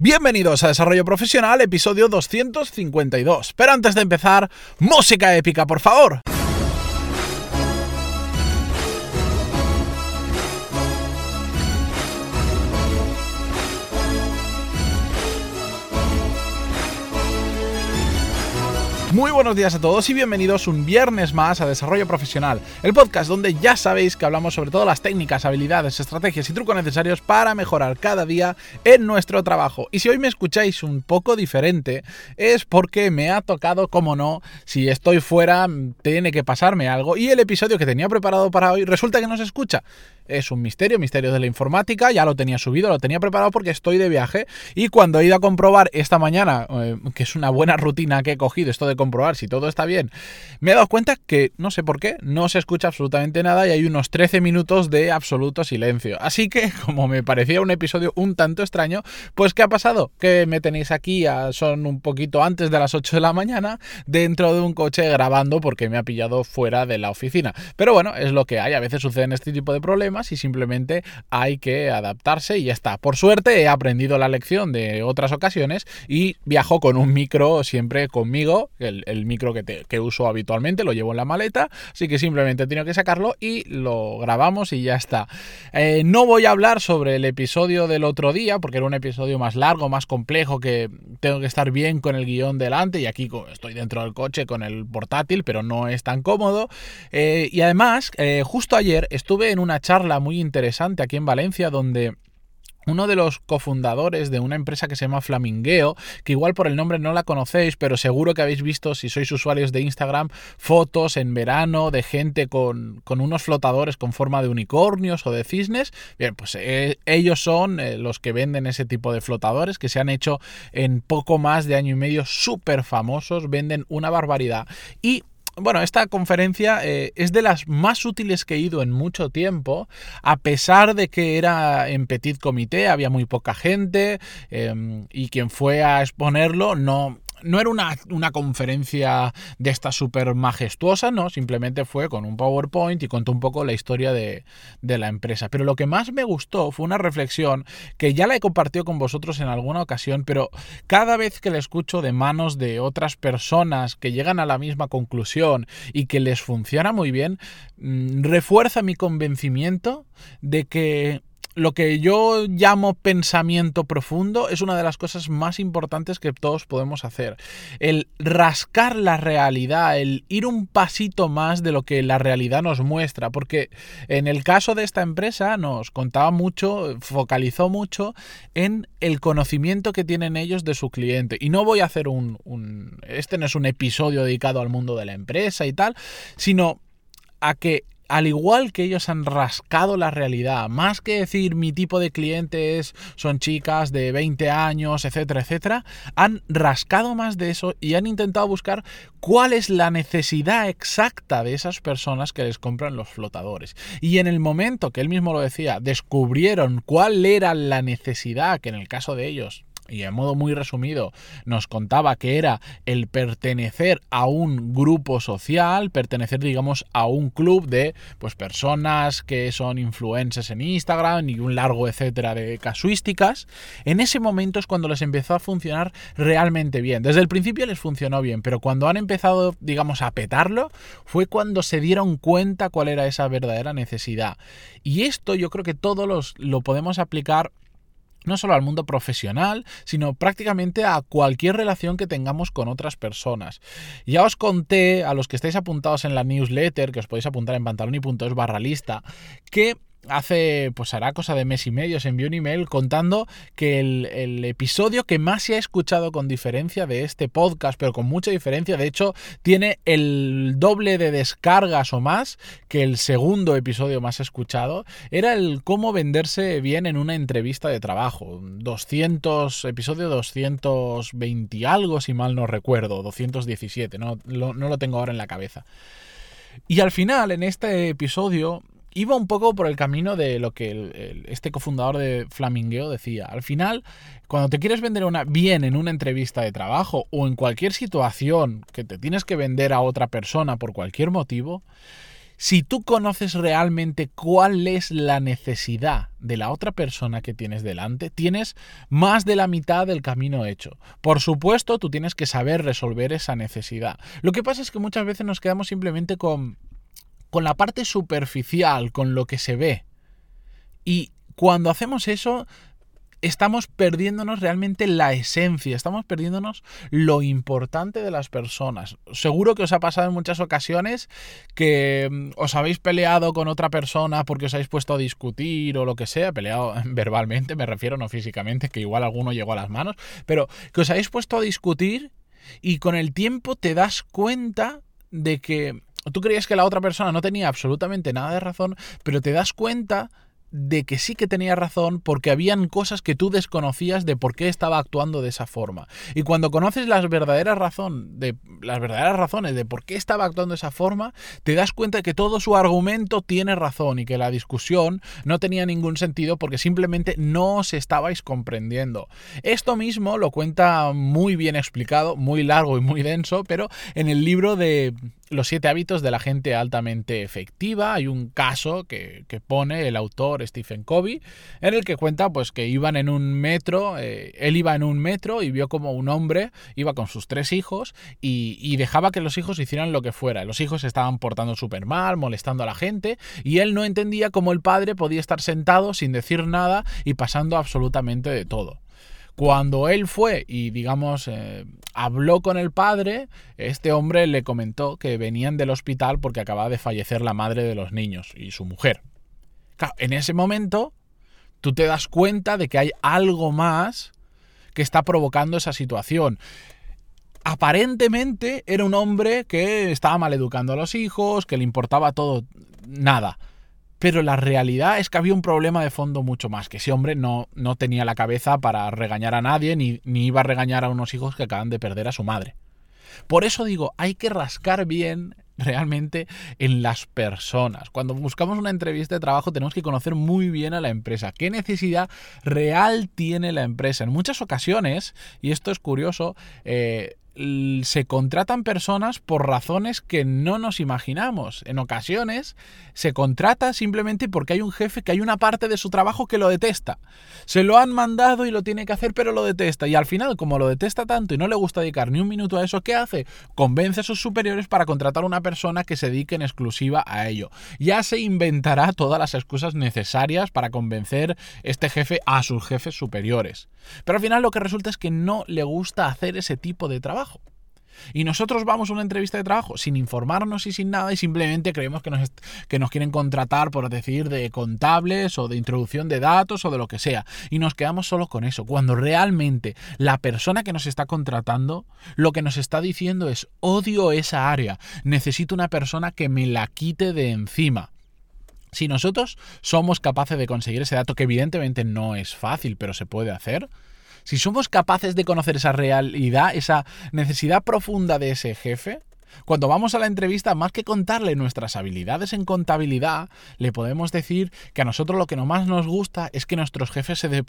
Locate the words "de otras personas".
152.58-153.96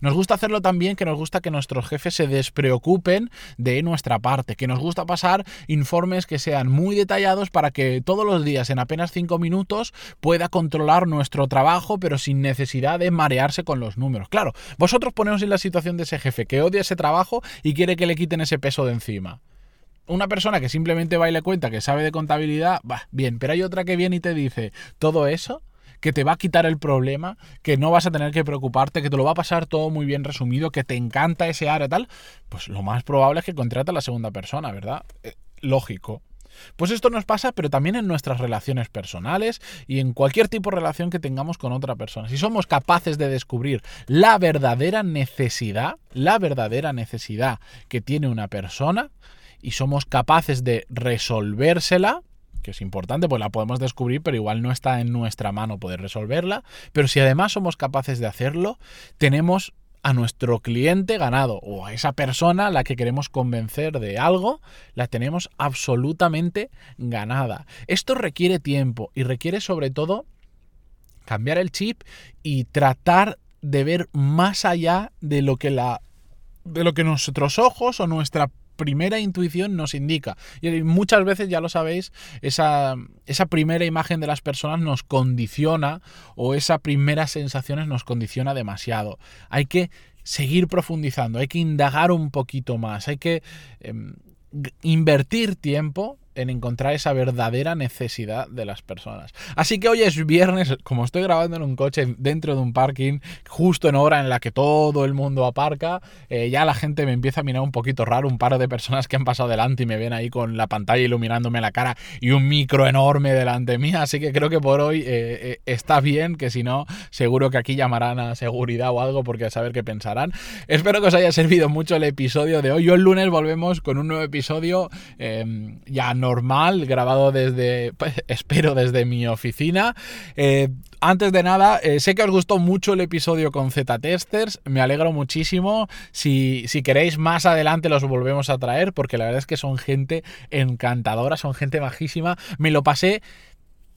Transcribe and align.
nos 0.00 0.14
gusta 0.14 0.34
hacerlo 0.34 0.60
también 0.60 0.96
que 0.96 1.04
nos 1.04 1.16
gusta 1.16 1.40
que 1.40 1.50
nuestros 1.50 1.86
jefes 1.88 2.14
se 2.14 2.26
despreocupen 2.26 3.30
de 3.58 3.82
nuestra 3.82 4.18
parte, 4.18 4.56
que 4.56 4.66
nos 4.66 4.78
gusta 4.78 5.06
pasar 5.06 5.44
informes 5.66 6.26
que 6.26 6.38
sean 6.38 6.68
muy 6.68 6.96
detallados 6.96 7.50
para 7.50 7.70
que 7.70 8.02
todos 8.04 8.24
los 8.24 8.44
días 8.44 8.70
en 8.70 8.78
apenas 8.78 9.12
cinco 9.12 9.38
minutos 9.38 9.92
pueda 10.20 10.48
controlar 10.48 11.06
nuestro 11.06 11.48
trabajo, 11.48 11.98
pero 11.98 12.18
sin 12.18 12.40
necesidad 12.40 12.98
de 12.98 13.10
marearse 13.10 13.64
con 13.64 13.80
los 13.80 13.96
números. 13.96 14.28
Claro, 14.28 14.52
vosotros 14.78 15.12
poneos 15.12 15.42
en 15.42 15.50
la 15.50 15.58
situación 15.58 15.96
de 15.96 16.04
ese 16.04 16.18
jefe 16.18 16.46
que 16.46 16.62
odia 16.62 16.80
ese 16.80 16.96
trabajo 16.96 17.42
y 17.62 17.74
quiere 17.74 17.96
que 17.96 18.06
le 18.06 18.16
quiten 18.16 18.40
ese 18.40 18.58
peso 18.58 18.84
de 18.84 18.92
encima 18.92 19.40
una 20.10 20.28
persona 20.28 20.60
que 20.60 20.68
simplemente 20.68 21.16
va 21.16 21.28
y 21.28 21.32
le 21.32 21.42
cuenta 21.42 21.70
que 21.70 21.80
sabe 21.80 22.02
de 22.02 22.12
contabilidad, 22.12 22.80
va, 22.88 23.08
bien, 23.10 23.38
pero 23.38 23.52
hay 23.52 23.62
otra 23.62 23.84
que 23.84 23.96
viene 23.96 24.16
y 24.16 24.20
te 24.20 24.34
dice 24.34 24.72
todo 24.98 25.26
eso 25.26 25.62
que 26.00 26.12
te 26.12 26.24
va 26.24 26.32
a 26.32 26.36
quitar 26.36 26.64
el 26.64 26.78
problema, 26.78 27.36
que 27.62 27.76
no 27.76 27.90
vas 27.90 28.06
a 28.06 28.10
tener 28.10 28.32
que 28.32 28.44
preocuparte, 28.44 29.02
que 29.02 29.10
te 29.10 29.16
lo 29.16 29.24
va 29.24 29.32
a 29.32 29.34
pasar 29.34 29.66
todo 29.66 29.90
muy 29.90 30.06
bien 30.06 30.24
resumido, 30.24 30.70
que 30.70 30.82
te 30.82 30.96
encanta 30.96 31.46
ese 31.46 31.68
área 31.68 31.88
tal, 31.88 32.08
pues 32.48 32.68
lo 32.68 32.82
más 32.82 33.02
probable 33.02 33.40
es 33.40 33.46
que 33.46 33.54
contrate 33.54 33.90
a 33.90 33.94
la 33.94 34.00
segunda 34.00 34.30
persona, 34.30 34.72
¿verdad? 34.72 35.04
Eh, 35.22 35.34
lógico. 35.60 36.22
Pues 36.76 36.90
esto 36.90 37.10
nos 37.10 37.24
pasa, 37.24 37.52
pero 37.52 37.70
también 37.70 37.96
en 37.96 38.06
nuestras 38.06 38.38
relaciones 38.38 38.88
personales 38.88 39.60
y 39.86 40.00
en 40.00 40.12
cualquier 40.12 40.48
tipo 40.48 40.70
de 40.70 40.76
relación 40.76 41.10
que 41.10 41.18
tengamos 41.18 41.58
con 41.58 41.72
otra 41.72 41.96
persona. 41.96 42.28
Si 42.28 42.38
somos 42.38 42.66
capaces 42.66 43.18
de 43.18 43.28
descubrir 43.28 43.82
la 44.06 44.38
verdadera 44.38 45.02
necesidad, 45.02 45.96
la 46.12 46.38
verdadera 46.38 46.92
necesidad 46.92 47.60
que 47.88 48.00
tiene 48.00 48.28
una 48.28 48.48
persona, 48.48 49.10
y 49.62 49.72
somos 49.72 50.04
capaces 50.06 50.64
de 50.64 50.86
resolvérsela, 50.88 52.22
que 52.62 52.72
es 52.72 52.80
importante, 52.80 53.28
pues 53.28 53.40
la 53.40 53.50
podemos 53.50 53.78
descubrir, 53.78 54.22
pero 54.22 54.36
igual 54.36 54.62
no 54.62 54.70
está 54.70 55.00
en 55.00 55.12
nuestra 55.12 55.52
mano 55.52 55.78
poder 55.78 56.00
resolverla. 56.00 56.62
Pero 56.92 57.08
si 57.08 57.20
además 57.20 57.52
somos 57.52 57.76
capaces 57.76 58.18
de 58.18 58.26
hacerlo, 58.26 58.78
tenemos 59.18 59.72
a 60.02 60.12
nuestro 60.12 60.60
cliente 60.60 61.18
ganado 61.18 61.58
o 61.62 61.84
a 61.84 61.92
esa 61.92 62.12
persona 62.12 62.68
a 62.68 62.70
la 62.70 62.84
que 62.84 62.96
queremos 62.96 63.28
convencer 63.28 64.00
de 64.00 64.18
algo, 64.18 64.60
la 64.94 65.06
tenemos 65.06 65.50
absolutamente 65.58 66.70
ganada. 66.96 67.66
Esto 67.86 68.14
requiere 68.14 68.58
tiempo 68.58 69.10
y 69.14 69.24
requiere 69.24 69.60
sobre 69.60 69.90
todo 69.90 70.24
cambiar 71.26 71.58
el 71.58 71.70
chip 71.70 72.02
y 72.42 72.64
tratar 72.64 73.38
de 73.60 73.84
ver 73.84 74.08
más 74.12 74.64
allá 74.64 75.12
de 75.20 75.42
lo 75.42 75.56
que 75.56 75.70
la 75.70 76.00
de 76.64 76.84
lo 76.84 76.92
que 76.92 77.04
nuestros 77.04 77.58
ojos 77.58 78.00
o 78.00 78.06
nuestra 78.06 78.50
primera 78.80 79.20
intuición 79.20 79.76
nos 79.76 79.92
indica. 79.92 80.38
Y 80.62 80.82
muchas 80.82 81.22
veces, 81.22 81.50
ya 81.50 81.60
lo 81.60 81.68
sabéis, 81.68 82.12
esa, 82.40 82.94
esa 83.26 83.44
primera 83.44 83.84
imagen 83.84 84.20
de 84.20 84.26
las 84.26 84.40
personas 84.40 84.80
nos 84.80 85.02
condiciona 85.02 86.00
o 86.34 86.54
esa 86.54 86.78
primera 86.78 87.26
sensaciones 87.26 87.88
nos 87.88 88.04
condiciona 88.04 88.54
demasiado. 88.54 89.18
Hay 89.50 89.66
que 89.66 89.90
seguir 90.22 90.66
profundizando, 90.66 91.40
hay 91.40 91.46
que 91.46 91.58
indagar 91.58 92.10
un 92.10 92.30
poquito 92.30 92.78
más, 92.78 93.06
hay 93.08 93.18
que 93.18 93.42
em, 93.80 94.14
invertir 94.80 95.56
tiempo 95.56 96.18
en 96.34 96.50
encontrar 96.50 96.94
esa 96.94 97.12
verdadera 97.12 97.74
necesidad 97.74 98.48
de 98.48 98.64
las 98.64 98.82
personas. 98.82 99.32
Así 99.56 99.80
que 99.80 99.88
hoy 99.88 100.02
es 100.02 100.24
viernes, 100.26 100.76
como 100.84 101.04
estoy 101.04 101.22
grabando 101.22 101.56
en 101.56 101.62
un 101.62 101.76
coche 101.76 102.14
dentro 102.18 102.54
de 102.54 102.60
un 102.60 102.72
parking, 102.72 103.18
justo 103.48 103.88
en 103.88 103.96
hora 103.96 104.20
en 104.20 104.28
la 104.28 104.40
que 104.40 104.50
todo 104.50 105.04
el 105.04 105.14
mundo 105.14 105.44
aparca, 105.44 106.00
eh, 106.28 106.50
ya 106.50 106.64
la 106.64 106.74
gente 106.74 107.04
me 107.06 107.12
empieza 107.12 107.40
a 107.40 107.44
mirar 107.44 107.62
un 107.62 107.72
poquito 107.72 108.04
raro, 108.04 108.28
un 108.28 108.38
par 108.38 108.58
de 108.58 108.68
personas 108.68 109.08
que 109.08 109.16
han 109.16 109.24
pasado 109.24 109.48
delante 109.48 109.82
y 109.82 109.86
me 109.86 109.96
ven 109.96 110.12
ahí 110.12 110.30
con 110.30 110.56
la 110.56 110.66
pantalla 110.66 111.02
iluminándome 111.02 111.60
la 111.60 111.72
cara 111.72 111.96
y 112.20 112.30
un 112.30 112.48
micro 112.48 112.86
enorme 112.86 113.32
delante 113.32 113.78
mía, 113.78 114.02
así 114.02 114.20
que 114.20 114.32
creo 114.32 114.48
que 114.48 114.60
por 114.60 114.80
hoy 114.80 115.00
eh, 115.00 115.04
eh, 115.06 115.60
está 115.66 116.00
bien, 116.00 116.36
que 116.36 116.50
si 116.50 116.62
no, 116.62 116.86
seguro 117.10 117.50
que 117.50 117.58
aquí 117.58 117.74
llamarán 117.74 118.18
a 118.18 118.34
seguridad 118.34 118.90
o 118.90 119.00
algo 119.00 119.24
porque 119.24 119.46
a 119.46 119.50
saber 119.50 119.72
qué 119.72 119.82
pensarán. 119.82 120.32
Espero 120.68 121.00
que 121.00 121.08
os 121.08 121.14
haya 121.14 121.32
servido 121.32 121.68
mucho 121.68 121.96
el 121.96 122.04
episodio 122.04 122.62
de 122.62 122.72
hoy. 122.72 122.84
Yo 122.84 122.94
el 122.94 123.02
lunes 123.02 123.28
volvemos 123.30 123.80
con 123.80 123.98
un 123.98 124.08
nuevo 124.08 124.22
episodio 124.22 124.90
ya 125.86 126.14
normal, 126.20 126.86
grabado 126.86 127.32
desde, 127.32 127.92
pues, 127.96 128.14
espero 128.28 128.74
desde 128.74 129.04
mi 129.04 129.26
oficina. 129.26 129.94
Eh, 130.36 130.68
antes 131.00 131.32
de 131.32 131.42
nada, 131.42 131.78
eh, 131.78 131.98
sé 131.98 132.14
que 132.14 132.22
os 132.22 132.30
gustó 132.30 132.58
mucho 132.58 132.92
el 132.92 133.00
episodio 133.00 133.50
con 133.52 133.70
Z-Testers, 133.70 134.60
me 134.64 134.82
alegro 134.82 135.12
muchísimo. 135.12 135.88
Si, 136.12 136.64
si 136.68 136.82
queréis 136.82 137.16
más 137.16 137.46
adelante 137.46 137.88
los 137.88 138.04
volvemos 138.04 138.50
a 138.50 138.58
traer, 138.58 138.92
porque 138.92 139.16
la 139.16 139.24
verdad 139.24 139.38
es 139.38 139.46
que 139.46 139.56
son 139.56 139.78
gente 139.78 140.22
encantadora, 140.50 141.38
son 141.38 141.54
gente 141.54 141.80
majísima. 141.80 142.36
Me 142.58 142.70
lo 142.70 142.82
pasé 142.82 143.22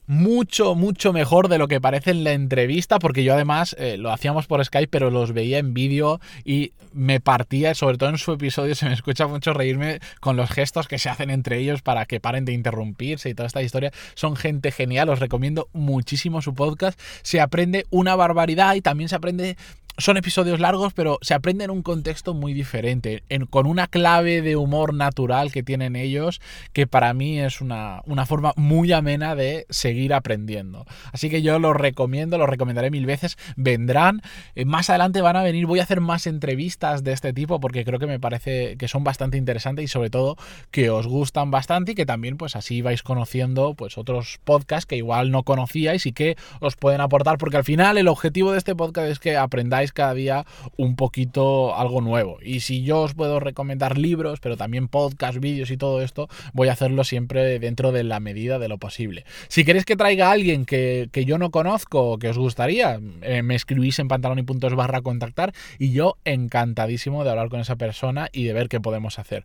mucho, 0.06 0.74
mucho 0.74 1.12
mejor 1.12 1.48
de 1.48 1.58
lo 1.58 1.68
que 1.68 1.80
parece 1.80 2.10
en 2.10 2.24
la 2.24 2.32
entrevista, 2.32 2.98
porque 2.98 3.24
yo 3.24 3.34
además 3.34 3.74
eh, 3.78 3.96
lo 3.96 4.12
hacíamos 4.12 4.46
por 4.46 4.64
Skype, 4.64 4.88
pero 4.88 5.10
los 5.10 5.32
veía 5.32 5.58
en 5.58 5.74
vídeo 5.74 6.20
y 6.44 6.72
me 6.92 7.20
partía, 7.20 7.74
sobre 7.74 7.98
todo 7.98 8.10
en 8.10 8.18
su 8.18 8.32
episodio, 8.32 8.74
se 8.74 8.86
me 8.86 8.94
escucha 8.94 9.26
mucho 9.26 9.52
reírme 9.52 10.00
con 10.20 10.36
los 10.36 10.50
gestos 10.50 10.88
que 10.88 10.98
se 10.98 11.08
hacen 11.08 11.30
entre 11.30 11.58
ellos 11.58 11.82
para 11.82 12.06
que 12.06 12.20
paren 12.20 12.44
de 12.44 12.52
interrumpirse 12.52 13.28
y 13.28 13.34
toda 13.34 13.46
esta 13.46 13.62
historia. 13.62 13.92
Son 14.14 14.36
gente 14.36 14.70
genial, 14.70 15.08
os 15.08 15.20
recomiendo 15.20 15.68
muchísimo 15.72 16.42
su 16.42 16.54
podcast. 16.54 16.98
Se 17.22 17.40
aprende 17.40 17.86
una 17.90 18.16
barbaridad 18.16 18.74
y 18.74 18.80
también 18.80 19.08
se 19.08 19.16
aprende 19.16 19.56
son 19.96 20.16
episodios 20.16 20.60
largos, 20.60 20.92
pero 20.92 21.18
se 21.22 21.34
aprende 21.34 21.64
en 21.64 21.70
un 21.70 21.82
contexto 21.82 22.34
muy 22.34 22.52
diferente, 22.52 23.22
con 23.50 23.66
una 23.66 23.86
clave 23.86 24.42
de 24.42 24.56
humor 24.56 24.94
natural 24.94 25.52
que 25.52 25.62
tienen 25.62 25.96
ellos, 25.96 26.40
que 26.72 26.86
para 26.86 27.14
mí 27.14 27.40
es 27.40 27.60
una, 27.60 28.02
una, 28.06 28.26
forma 28.26 28.52
muy 28.56 28.92
amena 28.92 29.34
de 29.34 29.66
seguir 29.70 30.14
aprendiendo. 30.14 30.86
Así 31.12 31.30
que 31.30 31.42
yo 31.42 31.58
los 31.58 31.76
recomiendo, 31.76 32.38
los 32.38 32.48
recomendaré 32.48 32.90
mil 32.90 33.06
veces, 33.06 33.36
vendrán, 33.56 34.22
eh, 34.54 34.64
más 34.64 34.90
adelante 34.90 35.20
van 35.20 35.36
a 35.36 35.42
venir, 35.42 35.66
voy 35.66 35.80
a 35.80 35.84
hacer 35.84 36.00
más 36.00 36.26
entrevistas 36.26 37.04
de 37.04 37.12
este 37.12 37.32
tipo 37.32 37.60
porque 37.60 37.84
creo 37.84 37.98
que 37.98 38.06
me 38.06 38.18
parece 38.18 38.76
que 38.76 38.88
son 38.88 39.04
bastante 39.04 39.36
interesantes 39.36 39.84
y 39.84 39.88
sobre 39.88 40.10
todo 40.10 40.36
que 40.70 40.90
os 40.90 41.06
gustan 41.06 41.50
bastante 41.50 41.92
y 41.92 41.94
que 41.94 42.06
también 42.06 42.36
pues 42.36 42.56
así 42.56 42.82
vais 42.82 43.02
conociendo 43.02 43.74
pues 43.74 43.98
otros 43.98 44.40
podcasts 44.44 44.86
que 44.86 44.96
igual 44.96 45.30
no 45.30 45.42
conocíais 45.42 46.06
y 46.06 46.12
que 46.12 46.36
os 46.60 46.76
pueden 46.76 47.00
aportar, 47.00 47.38
porque 47.38 47.56
al 47.56 47.64
final 47.64 47.98
el 47.98 48.08
objetivo 48.08 48.52
de 48.52 48.58
este 48.58 48.74
podcast 48.74 49.08
es 49.08 49.18
que 49.18 49.36
aprendáis 49.36 49.83
cada 49.92 50.14
día 50.14 50.46
un 50.76 50.96
poquito 50.96 51.76
algo 51.76 52.00
nuevo. 52.00 52.38
Y 52.42 52.60
si 52.60 52.82
yo 52.82 53.02
os 53.02 53.14
puedo 53.14 53.40
recomendar 53.40 53.98
libros, 53.98 54.40
pero 54.40 54.56
también 54.56 54.88
podcast, 54.88 55.38
vídeos 55.38 55.70
y 55.70 55.76
todo 55.76 56.02
esto, 56.02 56.28
voy 56.52 56.68
a 56.68 56.72
hacerlo 56.72 57.04
siempre 57.04 57.58
dentro 57.58 57.92
de 57.92 58.04
la 58.04 58.20
medida 58.20 58.58
de 58.58 58.68
lo 58.68 58.78
posible. 58.78 59.24
Si 59.48 59.64
queréis 59.64 59.84
que 59.84 59.96
traiga 59.96 60.28
a 60.28 60.32
alguien 60.32 60.64
que, 60.64 61.08
yo 61.26 61.38
no 61.38 61.50
conozco, 61.50 62.18
que 62.18 62.28
os 62.28 62.38
gustaría, 62.38 63.00
eh, 63.22 63.42
me 63.42 63.54
escribís 63.54 63.98
en 63.98 64.08
pantaloni.es 64.08 64.74
barra 64.74 65.00
contactar 65.00 65.52
y 65.78 65.92
yo 65.92 66.16
encantadísimo 66.24 67.24
de 67.24 67.30
hablar 67.30 67.48
con 67.48 67.60
esa 67.60 67.76
persona 67.76 68.28
y 68.32 68.44
de 68.44 68.52
ver 68.52 68.68
qué 68.68 68.80
podemos 68.80 69.18
hacer. 69.18 69.44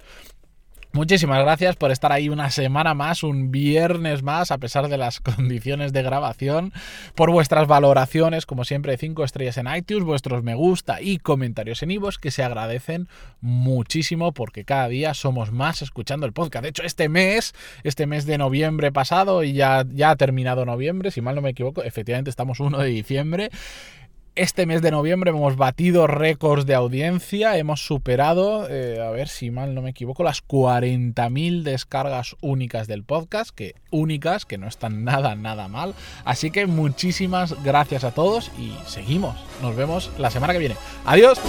Muchísimas 0.91 1.39
gracias 1.43 1.75
por 1.75 1.91
estar 1.91 2.11
ahí 2.11 2.29
una 2.29 2.49
semana 2.49 2.95
más, 2.95 3.21
un 3.21 3.51
viernes 3.51 4.23
más, 4.23 4.49
a 4.49 4.57
pesar 4.57 4.87
de 4.87 4.97
las 4.97 5.19
condiciones 5.21 5.93
de 5.93 6.01
grabación, 6.01 6.73
por 7.13 7.29
vuestras 7.29 7.67
valoraciones, 7.67 8.47
como 8.47 8.65
siempre, 8.65 8.97
5 8.97 9.23
estrellas 9.23 9.57
en 9.57 9.67
iTunes, 9.71 10.03
vuestros 10.03 10.41
me 10.41 10.55
gusta 10.55 10.99
y 10.99 11.19
comentarios 11.19 11.83
en 11.83 11.91
Ivos, 11.91 12.17
que 12.17 12.31
se 12.31 12.41
agradecen 12.41 13.07
muchísimo 13.39 14.31
porque 14.31 14.65
cada 14.65 14.87
día 14.87 15.13
somos 15.13 15.51
más 15.51 15.83
escuchando 15.83 16.25
el 16.25 16.33
podcast. 16.33 16.63
De 16.63 16.69
hecho, 16.69 16.81
este 16.81 17.07
mes, 17.07 17.53
este 17.83 18.07
mes 18.07 18.25
de 18.25 18.39
noviembre 18.39 18.91
pasado, 18.91 19.43
y 19.43 19.53
ya, 19.53 19.85
ya 19.93 20.09
ha 20.09 20.15
terminado 20.15 20.65
noviembre, 20.65 21.11
si 21.11 21.21
mal 21.21 21.35
no 21.35 21.41
me 21.41 21.51
equivoco, 21.51 21.83
efectivamente 21.83 22.31
estamos 22.31 22.59
1 22.59 22.79
de 22.79 22.87
diciembre. 22.87 23.51
Este 24.35 24.65
mes 24.65 24.81
de 24.81 24.91
noviembre 24.91 25.31
hemos 25.31 25.57
batido 25.57 26.07
récords 26.07 26.65
de 26.65 26.75
audiencia, 26.75 27.57
hemos 27.57 27.85
superado, 27.85 28.67
eh, 28.69 29.01
a 29.05 29.09
ver 29.11 29.27
si 29.27 29.51
mal 29.51 29.75
no 29.75 29.81
me 29.81 29.89
equivoco, 29.89 30.23
las 30.23 30.45
40.000 30.45 31.63
descargas 31.63 32.35
únicas 32.41 32.87
del 32.87 33.03
podcast, 33.03 33.49
que 33.49 33.75
únicas, 33.91 34.45
que 34.45 34.57
no 34.57 34.67
están 34.67 35.03
nada, 35.05 35.35
nada 35.35 35.67
mal. 35.67 35.93
Así 36.23 36.51
que 36.51 36.65
muchísimas 36.67 37.61
gracias 37.63 38.03
a 38.03 38.11
todos 38.11 38.51
y 38.57 38.73
seguimos. 38.87 39.35
Nos 39.61 39.75
vemos 39.75 40.11
la 40.17 40.29
semana 40.29 40.53
que 40.53 40.59
viene. 40.59 40.75
Adiós. 41.05 41.39